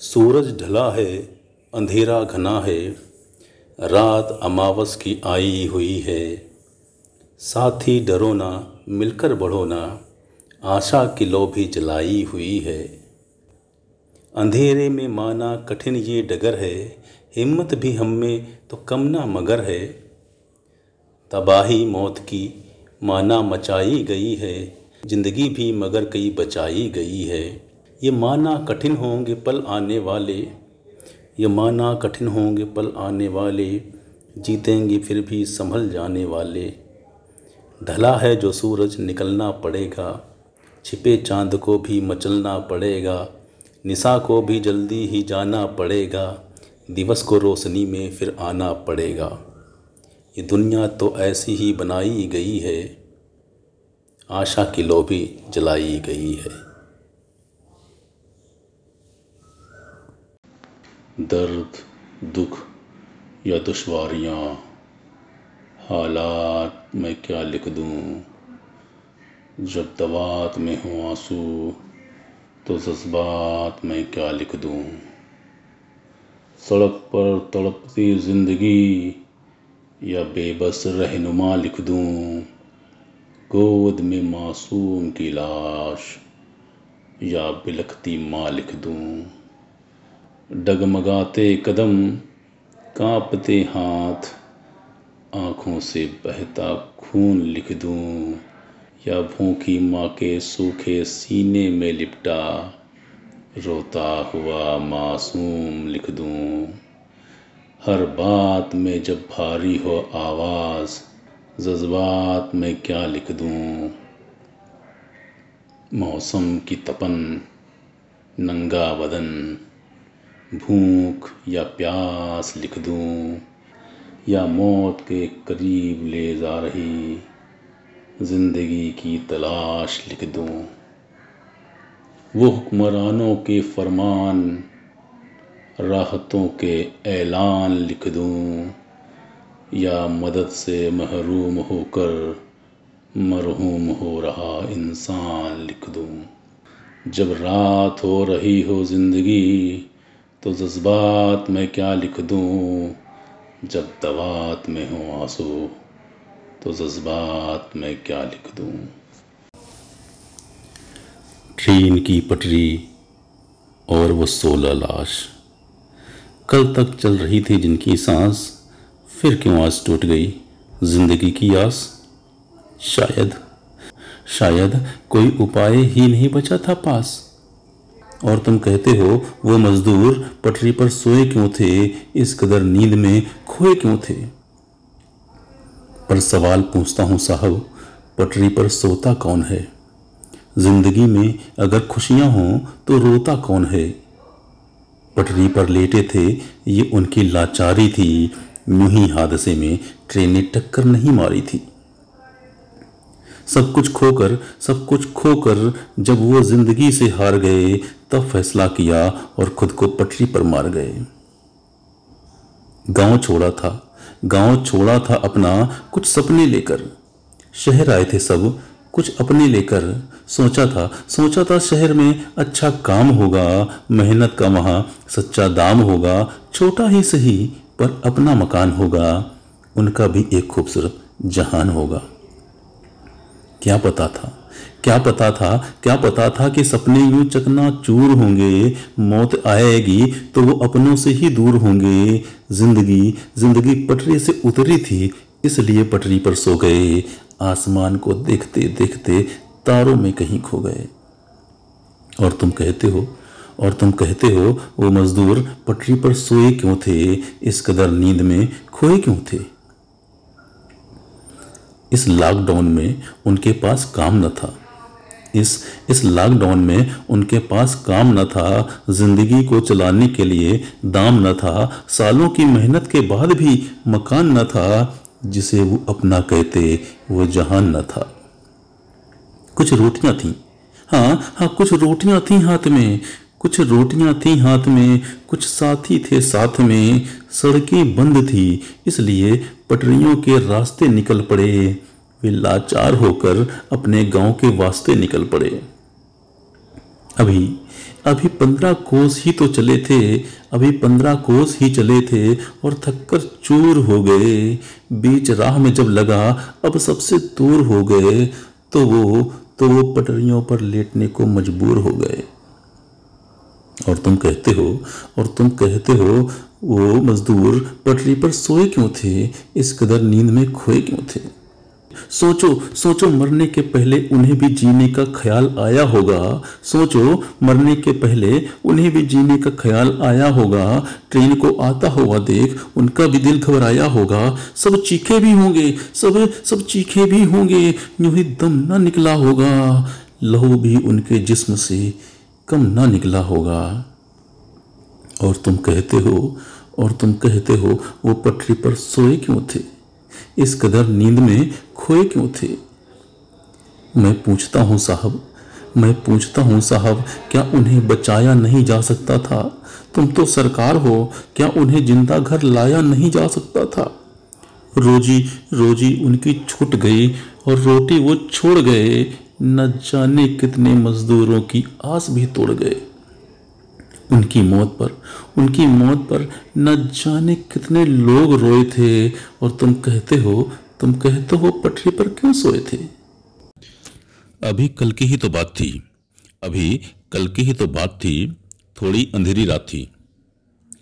[0.00, 1.16] सूरज ढला है,
[1.72, 2.88] अंधेरा घना है,
[3.78, 6.50] रात अमावस की आई हुई है।
[7.40, 10.00] साथी डरो ना, मिलकर बढ़ो ना,
[10.62, 12.82] आशा की लो भी जलाई हुई है।
[14.34, 16.96] अंधेरे में माना कठिन ये डगर है,
[17.36, 19.86] हिम्मत भी हम में तो कम ना मगर है।
[21.32, 22.64] तबाही मौत की
[23.02, 24.76] माना मचाई गई है,
[25.06, 27.65] ज़िंदगी भी मगर कई बचाई गई है।
[28.04, 30.48] ये माना कठिन होंगे पल आने वाले।
[31.40, 33.82] ये माना कठिन होंगे पल आने वाले।
[34.38, 36.72] जीतेंगे फिर भी संभल जाने वाले।
[37.84, 40.38] ढला है जो सूरज निकलना पड़ेगा।
[40.84, 43.28] छिपे चाँद को भी मचलना पड़ेगा।
[43.86, 46.44] निशा को भी जल्दी ही जाना पड़ेगा।
[46.90, 49.40] दिवस को रोशनी में फिर आना पड़ेगा।
[50.38, 53.04] ये दुनिया तो ऐसी ही बनाई गई है।
[54.30, 56.65] आशा की लोभी जलाई गई है।
[61.20, 61.72] दर्द,
[62.24, 62.58] दुख
[63.46, 64.64] या दुश्वारियाँ।
[65.78, 68.22] हालात मैं क्या लिख दूँ?
[69.60, 71.74] जब दवात में हूँ आँसू
[72.66, 74.84] तो जज्बात मैं क्या लिख दूँ?
[76.58, 79.16] सड़क पर तड़पती ज़िंदगी
[80.04, 82.40] या बेबस रहनुमा लिख दूँ?
[83.50, 86.18] गोद में मासूम की लाश
[87.22, 89.26] या बिलखती माँ लिख दूँ?
[90.52, 92.10] डगमगाते कदम,
[92.96, 94.22] कांपते हाथ,
[95.36, 98.34] आँखों से बहता खून लिख दूँ,
[99.08, 102.72] या भूखी माँ के सूखे सीने में लिपटा,
[103.58, 106.66] रोता हुआ मासूम लिख दूँ।
[107.86, 111.00] हर बात में जब भारी हो आवाज़,
[111.62, 113.90] जज्बात में क्या लिख दूँ?
[115.94, 117.40] मौसम की तपन,
[118.40, 119.58] नंगा बदन
[120.54, 123.40] भूख या प्यास लिख दूँ,
[124.28, 127.22] या मौत के करीब ले जा रही
[128.22, 130.64] ज़िंदगी की तलाश लिख दूँ।
[132.36, 134.64] वो हुक्मरानों के फरमान,
[135.80, 138.74] राहतों के ऐलान लिख दूँ,
[139.74, 142.40] या मदद से महरूम होकर
[143.16, 146.24] मरहूम हो रहा इंसान लिख दूँ।
[147.08, 149.86] जब रात हो रही हो ज़िंदगी
[150.46, 152.94] तो जज्बात में क्या लिख दूँ?
[153.64, 155.70] जब दवात में हो आँसू
[156.62, 158.88] तो जज्बात में क्या लिख दूँ?
[161.58, 162.88] ट्रेन की पटरी
[163.88, 165.28] और वो सोलह लाश।
[166.48, 168.66] कल तक चल रही थी जिनकी सांस,
[169.22, 170.34] फिर क्यों आज टूट गई?
[170.84, 172.06] ज़िंदगी की आस?
[172.80, 173.34] शायद
[174.26, 177.25] शायद कोई उपाय ही नहीं बचा था पास।
[178.24, 181.86] और तुम कहते हो, वो मजदूर पटरी पर सोए क्यों थे?
[182.16, 184.14] इस कदर नींद में खोए क्यों थे?
[186.08, 187.70] पर सवाल पूछता हूँ, साहब,
[188.18, 189.68] पटरी पर सोता कौन है?
[190.58, 193.88] ज़िंदगी में अगर खुशियाँ हों तो रोता कौन है?
[195.16, 196.26] पटरी पर लेटे थे,
[196.68, 198.32] ये उनकी लाचारी थी।
[198.68, 199.78] यूँ ही हादसे में
[200.10, 201.68] ट्रेन ने टक्कर नहीं मारी थी।
[203.46, 207.76] सब कुछ खोकर, सब कुछ खोकर जब वो ज़िंदगी से हार गए,
[208.10, 209.06] तब फैसला किया
[209.38, 211.04] और खुद को पटरी पर मार गए।
[212.84, 213.70] गाँव छोड़ा था,
[214.24, 216.82] गाँव छोड़ा था अपना कुछ सपने लेकर।
[217.54, 218.58] शहर आए थे सब,
[218.92, 219.94] कुछ अपने लेकर।
[220.28, 223.46] सोचा था सोचा था शहर में अच्छा काम होगा,
[223.90, 227.36] मेहनत का वहाँ सच्चा दाम होगा, छोटा ही सही
[227.78, 229.30] पर अपना मकान होगा,
[229.76, 232.02] उनका भी एक खूबसूरत जहान होगा।
[233.66, 234.28] क्या पता था?
[234.84, 235.56] क्या पता था?
[235.82, 241.10] क्या पता था कि सपने यूँ चकना चूर होंगे, मौत आएगी तो वो अपनों से
[241.10, 242.22] ही दूर होंगे।
[242.52, 245.10] ज़िंदगी ज़िंदगी पटरी से उतरी थी,
[245.44, 247.02] इसलिए पटरी पर सो गए।
[247.42, 249.20] आसमान को देखते देखते
[249.66, 250.86] तारों में कहीं खो गए।
[252.12, 253.06] और तुम कहते हो,
[253.60, 257.12] और तुम कहते हो वो मजदूर, पटरी पर सोए क्यों थे?
[257.42, 259.55] इस कदर नींद में खोए क्यों थे?
[261.92, 264.54] इस लॉकडाउन में उनके पास काम न था।
[265.34, 271.26] इस इस लॉकडाउन में उनके पास काम न था, ज़िंदगी को चलाने के लिए दाम
[271.26, 276.80] न था, सालों की मेहनत के बाद भी मकान न था, जिसे वो अपना कहते
[277.10, 278.12] वो जहान न था।
[279.56, 280.32] कुछ रोटियाँ थीं।
[280.88, 283.00] हाँ हाँ कुछ रोटियाँ थीं हाथ में,
[283.38, 287.06] कुछ रोटियाँ थीं हाथ में, कुछ साथी थे साथ में
[287.36, 289.36] सड़कें बंद थी, इसलिए
[289.70, 291.52] पटरियों के रास्ते निकल पड़े।
[292.22, 295.60] वे लाचार होकर अपने गाँव के वास्ते निकल पड़े।
[297.16, 297.54] अभी
[298.06, 300.18] अभी पंद्रह कोस ही तो चले थे,
[300.52, 304.58] अभी पंद्रह कोस ही चले थे और थककर चूर हो गए।
[304.94, 306.30] बीच राह में जब लगा,
[306.64, 308.24] अब सबसे दूर हो गए
[308.72, 312.22] तो वो तो वो पटरियों पर लेटने को मजबूर हो गए।
[313.78, 314.68] और तुम कहते हो,
[315.18, 316.30] और तुम कहते हो
[316.64, 319.30] वो मजदूर पटरी पर सोए क्यों थे?
[319.56, 321.20] इस कदर नींद में खोए क्यों थे?
[322.10, 327.92] सोचो सोचो मरने के पहले उन्हें भी जीने का ख्याल आया होगा। सोचो मरने के
[327.92, 333.18] पहले उन्हें भी जीने का ख्याल आया होगा। ट्रेन को आता हुआ देख उनका भी
[333.18, 338.52] दिल घबराया होगा। सब चीखे भी होंगे, सब सब चीखे भी होंगे। यूँ ही दम
[338.68, 339.88] ना निकला होगा।
[340.22, 341.94] लहू भी उनके जिस्म से
[342.48, 343.92] कम ना निकला होगा।
[345.22, 346.36] और तुम कहते हो,
[346.78, 349.60] और तुम कहते हो, वो पटरी पर सोए क्यों थे?
[350.38, 352.48] इस कदर नींद में खोए क्यों थे?
[353.96, 355.22] मैं पूछता हूँ साहब,
[355.76, 359.62] मैं पूछता हूँ साहब, क्या उन्हें बचाया नहीं जा सकता था?
[359.94, 364.00] तुम तो सरकार हो, क्या उन्हें ज़िंदा घर लाया नहीं जा सकता था?
[364.78, 367.08] रोजी रोजी उनकी छूट गई,
[367.48, 369.12] और रोटी वो छोड़ गए,
[369.42, 372.82] न जाने कितने मजदूरों की आस भी तोड़ गए।
[374.12, 375.02] उनकी मौत पर।
[375.38, 379.10] उनकी मौत पर न जाने कितने लोग रोए थे
[379.42, 382.76] और तुम कहते हो, तुम कहते हो पटरी पर क्यों सोए थे?
[384.48, 385.82] अभी कल की ही तो बात थी।
[386.42, 386.80] अभी
[387.12, 388.36] कल की ही तो बात थी।
[388.82, 389.90] थोड़ी अंधेरी रात थी।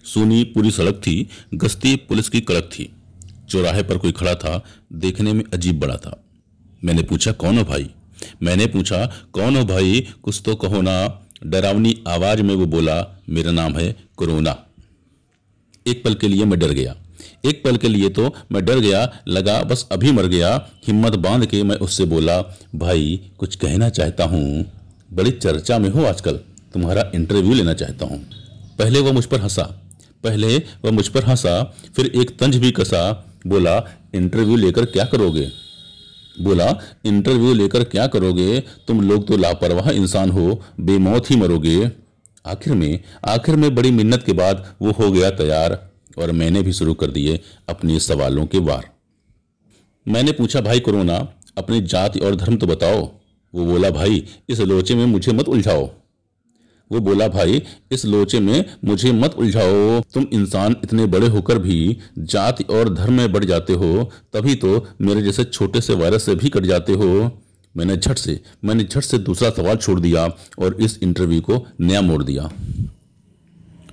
[0.05, 2.93] सुनी पूरी सड़क थी, गश्ती पुलिस की कड़क थी।
[3.49, 6.25] चौराहे पर कोई खड़ा था, देखने में अजीब बड़ा था।
[6.85, 7.91] मैंने पूछा, कौन हो भाई?
[8.43, 10.09] मैंने पूछा, कौन हो भाई?
[10.23, 14.67] कुछ तो कहो ना। डरावनी आवाज़ में वो बोला, मेरा नाम है कोरोना।
[15.87, 16.97] एक पल के लिए मैं डर गया।
[17.45, 21.47] एक पल के लिए तो मैं डर गया, लगा बस अभी मर गया। हिम्मत बाँध
[21.47, 24.73] के मैं उससे बोला, भाई, कुछ कहना चाहता हूँ।
[25.13, 26.37] बड़ी चर्चा में हो आजकल।
[26.75, 28.27] तुम्हारा इंटरव्यू लेना चाहता हूँ।
[28.79, 29.81] पहले वह मुझ पर हंसा।
[30.25, 35.64] पहले वह मुझ पर हंसा, फिर एक तंज भी कसा। बोला इंटरव्यू लेकर क्या करोगे?
[36.41, 38.61] बोला, इंटरव्यू लेकर क्या करोगे?
[38.61, 41.91] तुम लोग तो लापरवाह इंसान हो, बेमौत ही मरोगे।
[42.47, 46.73] आखिर में आखिर में बड़ी मिन्नत के बाद वो हो गया तैयार और मैंने भी
[46.73, 48.91] शुरू कर दिए अपने सवालों के वार।
[50.09, 53.11] मैंने पूछा, भाई कोरोना, अपनी जाति और धर्म तो बताओ?
[53.55, 55.91] वो बोला, भाई, इस लोचे में मुझे मत उलझाओ।
[56.91, 61.97] वो बोला, भाई, इस लोचे में मुझे मत उलझाओ। तुम इंसान इतने बड़े होकर भी
[62.19, 66.35] जाति और धर्म में बढ़ जाते हो, तभी तो मेरे जैसे छोटे से वायरस से
[66.35, 67.31] भी कट जाते हो।
[67.75, 70.27] मैंने झट से, मैंने झट से दूसरा सवाल छोड़ दिया
[70.59, 72.51] और इस इंटरव्यू को नया मोड़ दिया।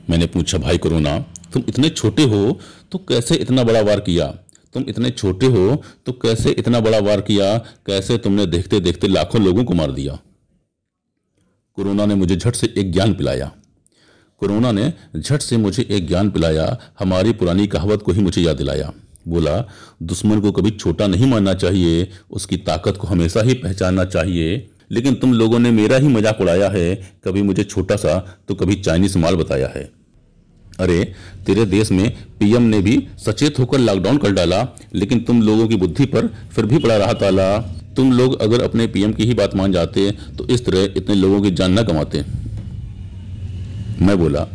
[0.09, 1.17] मैंने पूछा, भाई कोरोना
[1.53, 2.59] तुम इतने छोटे हो
[2.91, 4.27] तो कैसे इतना बड़ा वार किया?
[4.75, 7.57] तुम इतने छोटे हो तो कैसे इतना बड़ा वार किया?
[7.87, 10.17] कैसे तुमने देखते देखते लाखों लोगों को मार दिया?
[11.75, 13.51] कोरोना ने मुझे झट से एक ज्ञान पिलाया।
[14.39, 18.57] कोरोना ने झट से मुझे एक ज्ञान पिलाया, हमारी पुरानी कहावत को ही मुझे याद
[18.57, 18.93] दिलाया।
[19.27, 19.69] बोला,
[20.03, 25.13] दुश्मन को कभी छोटा नहीं मानना चाहिए, उसकी ताकत को हमेशा ही पहचानना चाहिए। लेकिन
[25.13, 29.17] तुम लोगों ने मेरा ही मज़ाक उड़ाया है, कभी मुझे छोटा सा तो कभी चाइनीज़
[29.17, 30.00] माल बताया है।
[30.79, 31.03] अरे,
[31.45, 32.09] तेरे देश में
[32.39, 36.65] पीएम ने भी सचेत होकर लॉकडाउन कर डाला, लेकिन तुम लोगों की बुद्धि पर फिर
[36.65, 37.57] भी पड़ा रहा ताला।
[37.95, 41.41] तुम लोग अगर अपने पीएम की ही बात मान जाते तो इस तरह इतने लोगों
[41.41, 42.23] की जान न कमाते
[44.01, 44.47] मैं बोला,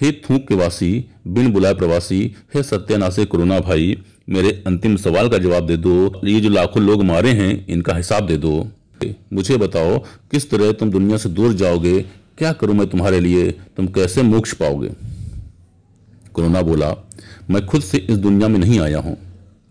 [0.00, 2.20] हे थूक के वासी, बिन बुलाए प्रवासी,
[2.54, 3.96] हे सत्यानाशे कोरोना भाई,
[4.28, 8.26] मेरे अंतिम सवाल का जवाब दे दो। ये जो लाखों लोग मारे हैं, इनका हिसाब
[8.26, 8.66] दे दो।
[9.32, 9.98] मुझे बताओ,
[10.32, 12.00] किस तरह तुम दुनिया से दूर जाओगे?
[12.38, 13.50] क्या करूँ मैं तुम्हारे लिए?
[13.76, 14.90] तुम कैसे मोक्ष पाओगे?
[16.38, 16.94] कोरोना बोला,
[17.50, 19.16] मैं खुद से इस दुनिया में नहीं आया हूँ।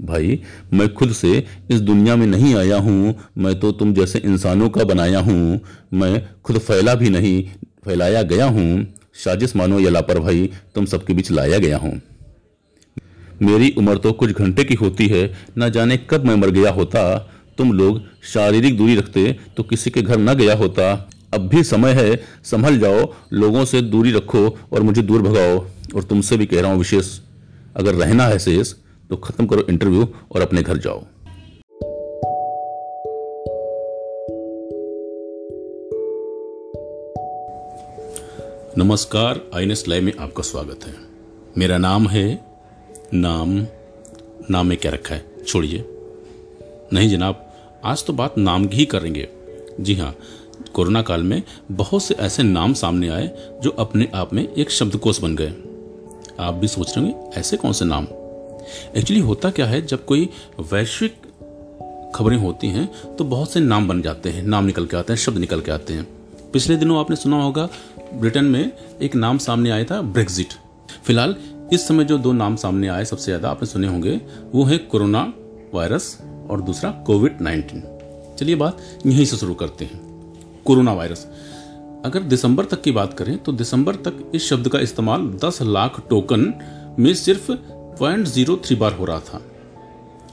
[0.02, 0.40] भाई,
[0.74, 1.32] मैं खुद से
[1.72, 5.60] इस दुनिया में नहीं आया हूँ। मैं तो तुम जैसे इंसानों का बनाया हूँ।
[5.94, 7.44] मैं खुद फैला भी नहीं,
[7.86, 12.02] फैलाया गया हूँ। साजिश मानो या लापरवाही, तुम सबके बीच लाया गया हूँ।
[13.42, 17.18] मेरी उम्र तो कुछ घंटे की होती है। ना जाने कब मैं मर गया होता।
[17.58, 21.92] तुम लोग शारीरिक दूरी रखते तो किसी के घर न गया होता। अब भी समय
[21.92, 25.66] है, संभल जाओ, लोगों से दूरी रखो और मुझे दूर भगाओ।
[25.96, 27.20] और तुमसे भी कह रहा हूँ विशेष,
[27.76, 28.74] अगर रहना है शेष
[29.10, 31.04] तो खत्म करो इंटरव्यू और अपने घर जाओ।
[38.78, 40.96] नमस्कार आईनेस लाइव में आपका स्वागत है।
[41.58, 42.46] मेरा नाम है,
[43.14, 43.66] नाम
[44.52, 45.26] नाम में क्या रखा है?
[45.48, 45.86] छोड़िए।
[46.94, 47.54] नहीं जनाब,
[47.84, 49.28] आज तो बात नाम की ही करेंगे।
[49.80, 50.16] जी हाँ
[50.74, 53.30] कोरोना काल में बहुत से ऐसे नाम सामने आए
[53.64, 55.54] जो अपने आप में एक शब्दकोश बन गए।
[56.40, 58.08] आप भी सोच रहे होंगे, ऐसे कौन से नाम?
[58.96, 60.30] एक्चुअली होता क्या है, जब कोई
[60.62, 61.16] वैश्विक
[62.16, 65.20] खबरें होती हैं तो बहुत से नाम बन जाते हैं, नाम निकल के आते हैं,
[65.20, 66.08] शब्द निकल के आते हैं।
[66.54, 67.68] पिछले दिनों आपने सुना होगा,
[68.14, 68.72] ब्रिटेन में
[69.02, 70.54] एक नाम सामने आया था, ब्रेग्जिट।
[71.04, 71.36] फ़िलहाल,
[71.74, 74.20] इस समय जो दो नाम सामने आए, सबसे ज़्यादा आपने सुने होंगे,
[74.54, 75.22] वो है कोरोना
[75.74, 76.18] वायरस
[76.50, 77.84] और दूसरा कोविड नाइन्टीन।
[78.40, 80.07] चलिए बात यहीं से शुरू करते हैं।
[80.68, 81.28] Corona virus.
[82.06, 86.02] अगर दिसंबर तक की बात करें तो दिसंबर तक इस शब्द का इस्तेमाल 10 लाख
[86.10, 86.54] टोकन
[87.00, 87.52] में सिर्फ़
[88.00, 89.42] पॉइंट ज़ीरो थ्री बार हो रहा था।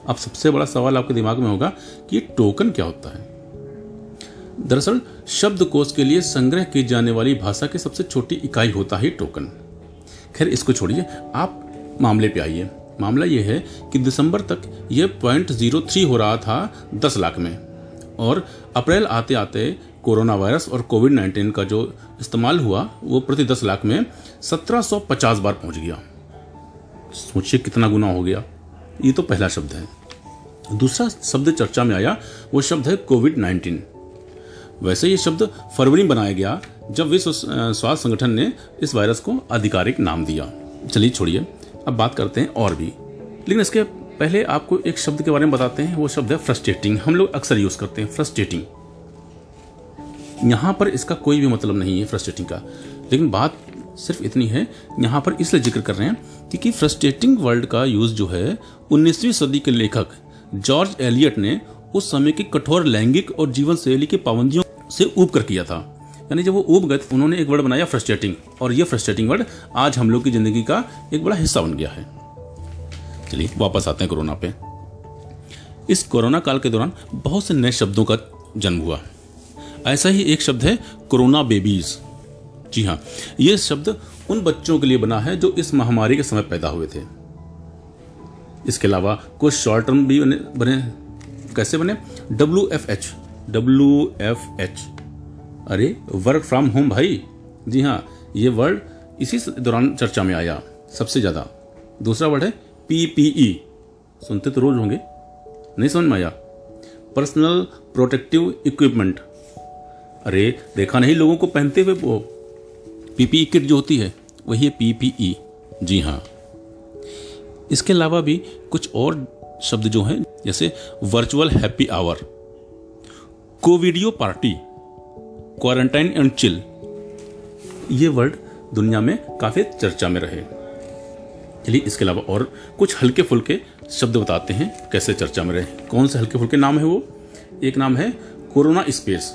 [0.09, 1.73] अब सबसे बड़ा सवाल आपके दिमाग में होगा
[2.11, 3.23] कि टोकन क्या होता है?
[4.61, 9.11] दरअसल शब्दकोश के लिए संग्रह की जाने वाली भाषा की सबसे छोटी इकाई होता है
[9.11, 9.45] टोकन।
[10.37, 12.69] खैर, इसको छोड़िए, आप मामले पे आइए।
[13.00, 13.59] मामला यह है
[13.93, 17.59] कि दिसंबर तक यह पॉइंट ज़ीरो थ्री हो रहा था दस लाख में।
[18.19, 23.44] और अप्रैल आते आते कोरोना वायरस और कोविड नाइन्टीन का जो इस्तेमाल हुआ, वो प्रति
[23.44, 24.06] दस लाख में
[24.42, 26.02] सत्रह सौ पचास बार पहुँच गया।
[27.14, 28.44] सोचिए कितना गुना हो गया।
[29.04, 29.88] ये तो पहला शब्द है।
[30.78, 32.16] दूसरा शब्द चर्चा में आया,
[32.54, 33.82] वो शब्द है कोविड नाइन्टीन
[34.82, 37.32] वैसे ये शब्द फरवरी में बनाया गया, जब विश्व
[37.73, 40.52] स्वास्थ्य संगठन ने इस वायरस को आधिकारिक नाम दिया।
[40.88, 41.46] चलिए छोड़िए।
[41.88, 42.92] अब बात करते हैं और भी।
[43.49, 43.82] लेकिन इसके
[44.18, 47.34] पहले आपको एक शब्द के बारे में बताते हैं, वो शब्द है फ्रस्ट्रेटिंग। हम लोग
[47.34, 48.62] अक्सर यूज़ करते हैं फ्रस्ट्रेटिंग।
[50.44, 52.56] यहाँ पर इसका कोई भी मतलब नहीं है फ्रस्ट्रेटिंग का।
[53.12, 53.56] लेकिन बात
[53.98, 54.66] सिर्फ़ इतनी है,
[55.00, 58.58] यहाँ पर इसलिए ज़िक्र कर रहे हैं क्योंकि फ्रस्ट्रेटिंग वर्ड का यूज़ जो है
[58.92, 60.06] 19वीं सदी के लेखक
[60.54, 61.60] जॉर्ज एलियट ने
[61.94, 65.76] उस समय की कठोर लैंगिक और जीवन शैली की पाबंदियों से ऊब कर किया था।
[66.22, 69.44] यानी जब वो ऊब गए, उन्होंने एक वर्ड बनाया फ्रस्ट्रेटिंग और ये फ्रस्ट्रेटिंग वर्ड
[69.76, 70.84] आज हम लोग की ज़िंदगी का
[71.14, 72.06] एक बड़ा हिस्सा बन गया है।
[73.30, 74.52] चलिए, वापस आते हैं कोरोना पे।
[75.92, 78.18] इस कोरोना काल के दौरान बहुत से नए शब्दों का
[78.56, 79.00] जन्म हुआ।
[79.87, 80.79] ऐसा ही एक शब्द है
[81.11, 81.97] कोरोना बेबीज।
[82.75, 83.00] जी हाँ
[83.41, 83.88] ये शब्द
[84.31, 87.03] उन बच्चों के लिए बना है जो इस महामारी के समय पैदा हुए थे।
[88.69, 90.76] इसके अलावा कुछ शॉर्ट टर्म भी बने, बने
[91.57, 91.97] कैसे बने?
[92.33, 93.12] W F H
[93.50, 94.79] W F H
[95.69, 97.23] अरे वर्क फ्रॉम होम भाई।
[97.69, 98.05] जी हाँ
[98.37, 98.81] ये वर्ड
[99.23, 100.61] इसी दौरान चर्चा में आया
[100.93, 101.47] सबसे ज़्यादा।
[102.03, 102.50] दूसरा वर्ड है
[102.88, 103.53] पीपीई
[104.23, 104.99] सुनते तो रोज होंगे।
[105.79, 106.29] नहीं समझ में आया।
[107.17, 107.62] पर्सनल
[107.95, 109.21] प्रोटेक्टिव इक्विपमेंट
[110.26, 112.19] अरे, देखा नहीं लोगों को पहनते हुए वो?
[113.16, 114.14] पीपीई किट जो होती है,
[114.47, 115.37] वही है पीपीई।
[115.83, 116.25] जी हाँ।
[117.71, 119.26] इसके अलावा भी कुछ और
[119.62, 122.16] शब्द जो हैं, जैसे virtual happy hour
[123.62, 124.54] covideo party
[125.61, 126.62] quarantine and chill
[127.90, 128.35] ये वर्ड
[128.75, 130.43] दुनिया में काफ़ी चर्चा में रहे।
[131.66, 136.07] चलिए, इसके अलावा और कुछ हल्के फुल्के शब्द बताते हैं, कैसे चर्चा में रहे। कौन
[136.07, 137.07] से हल्के फुल्के नाम है वो?
[137.62, 138.11] एक नाम है
[138.54, 139.35] कोरोना स्पेस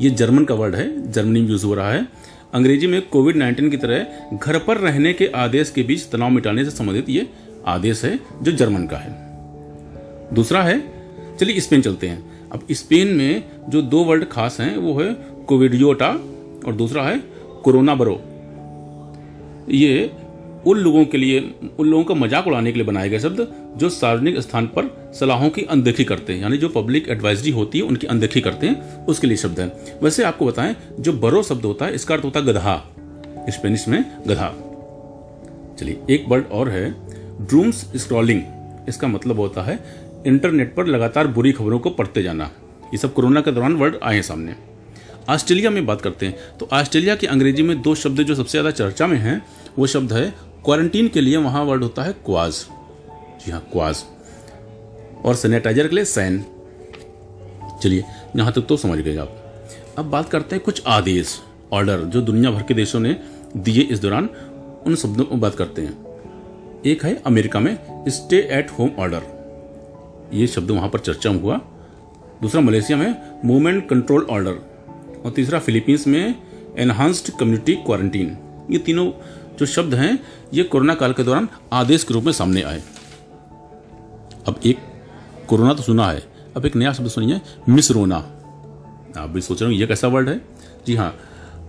[0.00, 2.08] ये जर्मन का वर्ड है, जर्मनी में यूज़ हो रहा है।
[2.54, 6.64] अंग्रेज़ी में कोविड 19 की तरह घर पर रहने के आदेश के बीच तनाव मिटाने
[6.64, 7.30] से संबंधित ये
[7.66, 9.24] आदेश है, जो जर्मन का है।
[10.34, 10.82] दूसरा है,
[11.36, 15.14] चलिए स्पेन चलते हैं। अब स्पेन में जो दो वर्ड खास हैं, वो है
[15.46, 16.08] कोविडियोटा
[16.66, 17.22] और दूसरा है
[17.64, 18.22] कोरोना बरो।
[19.70, 20.12] ये
[20.66, 21.40] उन लोगों के लिए,
[21.78, 25.48] उन लोगों का मज़ाक उड़ाने के लिए बनाए गए शब्द जो सार्वजनिक स्थान पर सलाहों
[25.50, 29.26] की अनदेखी करते हैं, यानी जो पब्लिक एडवाइजरी होती है, उनकी अनदेखी करते हैं, उसके
[29.26, 29.66] लिए शब्द है।
[30.02, 32.76] वैसे आपको बताएँ, जो बरो शब्द होता है, इसका अर्थ होता है गधा।
[33.50, 34.48] स्पेनिश में गधा।
[35.78, 36.90] चलिए, एक वर्ड और है
[37.40, 38.42] ड्रूम्स स्क्रॉलिंग
[38.88, 39.78] इसका मतलब होता है
[40.26, 42.50] इंटरनेट पर लगातार बुरी खबरों को पढ़ते जाना।
[42.84, 44.54] ये सब कोरोना के दौरान वर्ड आए हैं सामने।
[45.28, 48.70] ऑस्ट्रेलिया में बात करते हैं तो ऑस्ट्रेलिया की अंग्रेज़ी में दो शब्द जो सबसे ज़्यादा
[48.72, 49.40] चर्चा में हैं,
[49.78, 50.32] वो शब्द है
[50.64, 52.52] क्वारंटीन के लिए वहाँ वर्ड होता है क्वाज।
[53.40, 54.04] जी हाँ क्वाज।
[55.24, 56.44] और सैनिटाइजर के लिए सैन।
[57.82, 58.04] चलिए,
[58.36, 59.36] यहाँ तक तो समझ गए आप।
[59.98, 61.40] अब बात करते हैं कुछ आदेश,
[61.72, 63.16] ऑर्डर, जो दुनिया भर के देशों ने
[63.56, 64.28] दिए इस दौरान।
[64.86, 69.22] उन शब्दों को बात करते हैं। एक है अमेरिका में स्टे एट होम ऑर्डर
[70.32, 71.56] ये शब्द वहाँ पर चर्चा हुआ।
[72.42, 74.52] दूसरा मलेशिया में मूवमेंट कंट्रोल ऑर्डर
[75.24, 76.34] और तीसरा फिलीपींस में
[76.78, 78.36] एनहांस्ड कम्युनिटी क्वारंटीन
[78.70, 79.10] ये तीनों
[79.58, 80.18] जो शब्द हैं,
[80.54, 82.82] ये कोरोना काल के दौरान आदेश के रूप में सामने आए।
[84.48, 84.78] अब एक,
[85.48, 86.22] कोरोना तो सुना है,
[86.56, 88.16] अब एक नया शब्द सुनिए, मिसरोना।
[89.16, 90.40] आप भी सोच रहे हो ये कैसा वर्ड है?
[90.86, 91.16] जी हाँ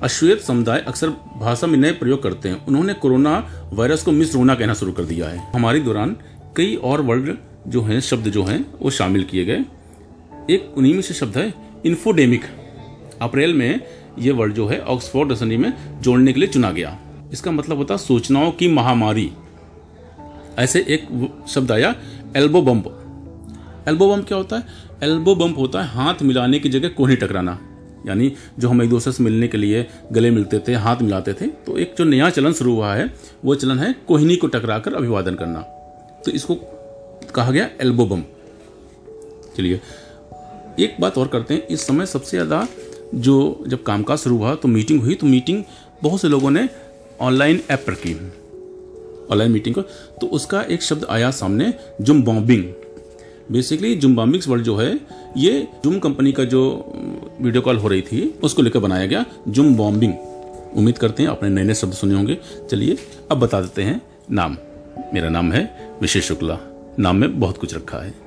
[0.03, 4.73] अश्वेत समुदाय अक्सर भाषा में नए प्रयोग करते हैं। उन्होंने कोरोना वायरस को मिसरोना कहना
[4.73, 6.17] शुरू कर दिया है। हमारे दौरान
[6.57, 7.37] कई और वर्ड
[7.67, 9.65] जो हैं, शब्द जो हैं, वो शामिल किए गए।
[10.49, 11.53] एक उन्हीं में से शब्द है,
[11.85, 12.41] इन्फोडेमिक।
[13.21, 13.81] अप्रैल में
[14.19, 16.99] ये वर्ड जो है, ऑक्सफोर्ड डिक्शनरी में जोड़ने के लिए चुना गया।
[17.31, 19.31] इसका मतलब होता सूचनाओं की महामारी।
[20.59, 21.07] ऐसे एक
[21.49, 21.93] शब्द आया
[22.35, 22.85] एल्बो बम्प
[23.87, 24.63] एल्बो बम्प क्या होता है?
[25.03, 27.57] एल्बो बम्प होता है हाथ मिलाने की जगह कोहनी टकराना।
[28.07, 31.47] यानी जो हम एक दूसरे से मिलने के लिए गले मिलते थे, हाथ मिलाते थे
[31.47, 33.11] तो एक जो नया चलन शुरू हुआ है,
[33.45, 35.59] वो चलन है कोहिनी को टकराकर अभिवादन करना।
[36.25, 36.55] तो इसको
[37.35, 38.31] कहा गया एल्बो बम्प
[39.57, 39.79] चलिए,
[40.79, 42.67] एक बात और करते हैं। इस समय सबसे ज़्यादा
[43.15, 45.63] जो जब कामकाज शुरू हुआ तो मीटिंग हुई तो मीटिंग
[46.03, 46.67] बहुत से लोगों ने
[47.21, 48.13] ऑनलाइन ऐप की।
[49.31, 49.81] ऑनलाइन मीटिंग को।
[50.21, 52.63] तो उसका एक शब्द आया सामने zoom bombing
[53.51, 54.99] basically zoom bombings word जो है,
[55.37, 56.93] ये जुम कंपनी का जो
[57.41, 60.13] वीडियो कॉल हो रही थी, उसको लेकर बनाया गया जुम बॉम्बिंग
[60.75, 62.37] उम्मीद करते हैं आपने नए नए शब्द सुने होंगे।
[62.71, 62.97] चलिए,
[63.31, 64.57] अब बता देते हैं नाम।
[65.13, 66.59] मेरा नाम है विशेष शुक्ला।
[66.99, 68.24] नाम में बहुत कुछ रखा है।